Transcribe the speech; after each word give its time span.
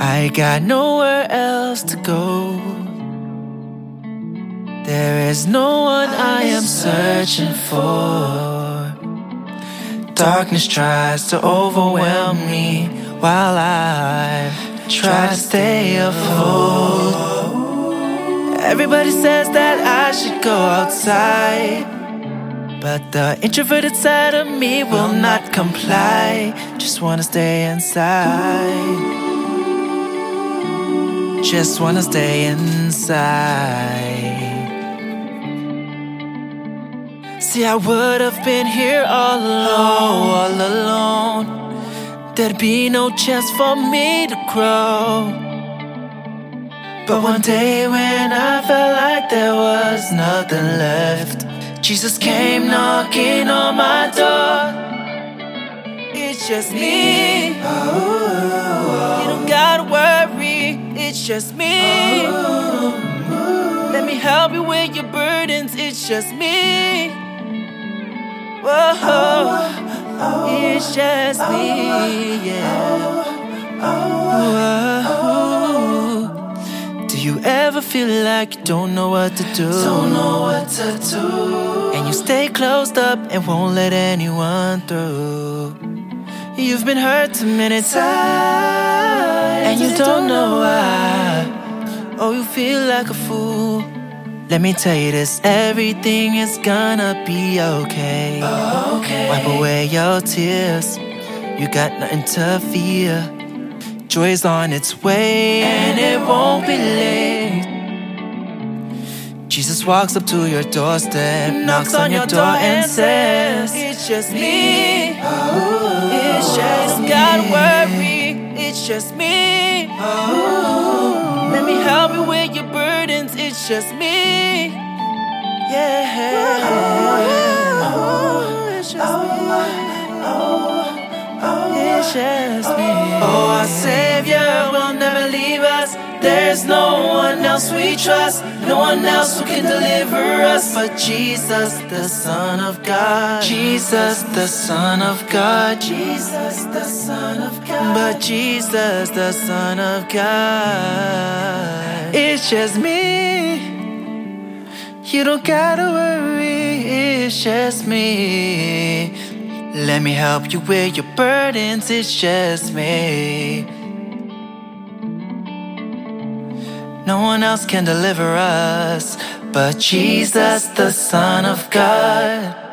I 0.00 0.30
got 0.34 0.62
nowhere 0.62 1.26
else 1.30 1.82
to 1.84 1.96
go. 1.96 2.60
There 4.84 5.30
is 5.30 5.46
no 5.46 5.82
one 5.82 6.08
I 6.08 6.42
am 6.42 6.62
searching 6.62 7.54
for. 7.68 8.94
Darkness 10.14 10.66
tries 10.66 11.28
to 11.28 11.44
overwhelm 11.44 12.38
me 12.46 12.86
while 13.20 13.56
I 13.56 14.50
try 14.88 15.28
to 15.28 15.34
stay 15.34 15.96
afloat. 15.96 17.14
Everybody 18.60 19.10
says 19.10 19.48
that 19.50 19.78
I 19.80 20.12
should 20.12 20.42
go 20.42 20.56
outside. 20.56 21.86
But 22.80 23.12
the 23.12 23.38
introverted 23.42 23.94
side 23.94 24.34
of 24.34 24.48
me 24.48 24.82
will 24.82 25.12
not 25.12 25.52
comply. 25.52 26.52
Just 26.78 27.00
wanna 27.00 27.22
stay 27.22 27.70
inside. 27.70 29.11
Just 31.52 31.80
wanna 31.82 32.00
stay 32.00 32.46
inside. 32.46 33.10
See, 37.40 37.66
I 37.66 37.74
would 37.74 38.22
have 38.22 38.42
been 38.42 38.66
here 38.66 39.04
all 39.06 39.38
alone, 39.38 39.68
all 39.68 40.54
alone. 40.72 41.46
There'd 42.34 42.56
be 42.56 42.88
no 42.88 43.10
chance 43.10 43.50
for 43.50 43.76
me 43.76 44.26
to 44.28 44.36
grow. 44.50 45.28
But 47.06 47.22
one 47.22 47.42
day 47.42 47.86
when 47.86 48.32
I 48.32 48.62
felt 48.66 48.96
like 48.96 49.28
there 49.28 49.54
was 49.54 50.10
nothing 50.10 50.64
left, 50.86 51.44
Jesus 51.82 52.16
came 52.16 52.66
knocking 52.66 53.50
on 53.50 53.76
my 53.76 54.10
door. 54.20 54.72
It's 56.14 56.48
just 56.48 56.72
me. 56.72 57.60
Worry, 57.60 58.91
it's 61.22 61.28
just 61.28 61.54
me. 61.54 62.26
Let 63.92 64.04
me 64.04 64.16
help 64.16 64.52
you 64.52 64.64
with 64.64 64.96
your 64.96 65.04
burdens, 65.04 65.72
it's 65.76 66.08
just 66.08 66.34
me. 66.34 67.10
Whoa, 68.64 69.68
it's 70.48 70.92
just 70.92 71.40
me, 71.48 72.48
yeah. 72.48 73.22
Whoa. 74.64 75.46
Do 77.06 77.16
you 77.20 77.38
ever 77.44 77.80
feel 77.80 78.08
like 78.24 78.56
you 78.56 78.64
don't 78.64 78.92
know 78.96 79.10
what 79.10 79.36
to 79.36 79.44
do? 79.54 79.70
Don't 79.70 80.12
know 80.12 80.40
what 80.40 80.68
to 80.70 80.98
do. 81.08 81.92
And 81.94 82.08
you 82.08 82.14
stay 82.14 82.48
closed 82.48 82.98
up 82.98 83.20
and 83.30 83.46
won't 83.46 83.76
let 83.76 83.92
anyone 83.92 84.80
through. 84.88 85.76
You've 86.56 86.84
been 86.84 86.98
hurt 86.98 87.34
too 87.34 87.46
many 87.46 87.80
times, 87.80 87.94
and 89.68 89.80
you 89.80 89.96
don't 89.96 90.26
know 90.26 90.58
why. 90.58 91.01
Oh, 92.24 92.30
you 92.30 92.44
feel 92.44 92.86
like 92.86 93.10
a 93.10 93.14
fool. 93.14 93.82
Let 94.48 94.60
me 94.60 94.74
tell 94.74 94.94
you 94.94 95.10
this 95.10 95.40
everything 95.42 96.36
is 96.36 96.56
gonna 96.62 97.20
be 97.26 97.60
okay. 97.60 98.40
Okay. 98.98 99.28
Wipe 99.28 99.58
away 99.58 99.86
your 99.86 100.20
tears, 100.20 100.98
you 101.58 101.66
got 101.66 101.98
nothing 101.98 102.22
to 102.36 102.60
fear. 102.70 103.18
Joy's 104.06 104.44
on 104.44 104.72
its 104.72 105.02
way, 105.02 105.62
and 105.62 105.98
it 105.98 106.20
won't 106.24 106.64
be 106.64 106.78
late. 106.78 107.66
Jesus 109.48 109.84
walks 109.84 110.14
up 110.14 110.24
to 110.26 110.48
your 110.48 110.62
doorstep, 110.62 111.52
knocks 111.66 111.92
on 111.92 112.12
your 112.12 112.26
door, 112.26 112.54
and 112.70 112.88
says, 112.88 113.72
It's 113.74 114.06
just 114.06 114.32
me. 114.32 115.08
It's 115.08 116.54
just 116.54 117.00
me. 117.00 117.08
Gotta 117.08 117.50
worry, 117.50 118.54
it's 118.64 118.86
just 118.86 119.16
me. 119.16 119.86
Help 119.86 120.81
with 122.28 122.54
your 122.54 122.64
burdens, 122.64 123.34
it's 123.36 123.68
just 123.68 123.94
me. 123.94 124.66
Yeah. 125.70 126.12
Oh, 131.44 131.72
me. 131.74 131.80
It's 131.98 132.12
just 132.12 132.70
me. 132.76 132.90
Oh, 133.22 133.46
our 133.58 133.66
Savior 133.66 134.70
will 134.72 134.94
never 134.94 135.30
leave 135.30 135.60
us. 135.60 135.94
There's 136.22 136.64
no 136.64 137.08
one 137.14 137.40
else 137.40 137.72
we 137.72 137.96
trust, 137.96 138.44
no 138.68 138.78
one 138.78 139.04
else 139.04 139.40
who 139.40 139.46
can 139.46 139.64
deliver 139.64 140.42
us 140.54 140.72
but 140.72 140.96
Jesus, 140.96 141.78
the 141.90 142.08
Son 142.08 142.60
of 142.60 142.82
God. 142.84 143.42
Jesus, 143.42 144.22
the 144.22 144.46
Son 144.46 145.02
of 145.02 145.28
God. 145.28 145.80
Jesus, 145.80 146.64
the 146.66 146.84
Son 146.84 147.42
of 147.42 147.66
God. 147.66 147.94
But 147.94 148.20
Jesus, 148.20 149.10
the 149.10 149.32
Son 149.32 149.80
of 149.80 150.08
God. 150.08 151.41
It's 152.42 152.50
just 152.50 152.76
me. 152.76 153.54
You 155.04 155.22
don't 155.22 155.44
gotta 155.44 155.84
worry, 155.84 157.22
it's 157.22 157.40
just 157.40 157.86
me. 157.86 159.14
Let 159.76 160.02
me 160.02 160.10
help 160.10 160.52
you 160.52 160.58
with 160.58 160.96
your 160.96 161.06
burdens, 161.14 161.88
it's 161.88 162.12
just 162.12 162.74
me. 162.74 163.62
No 167.06 167.22
one 167.22 167.44
else 167.44 167.64
can 167.64 167.84
deliver 167.84 168.34
us 168.34 169.16
but 169.52 169.78
Jesus, 169.78 170.66
the 170.66 170.90
Son 170.90 171.44
of 171.44 171.70
God. 171.70 172.71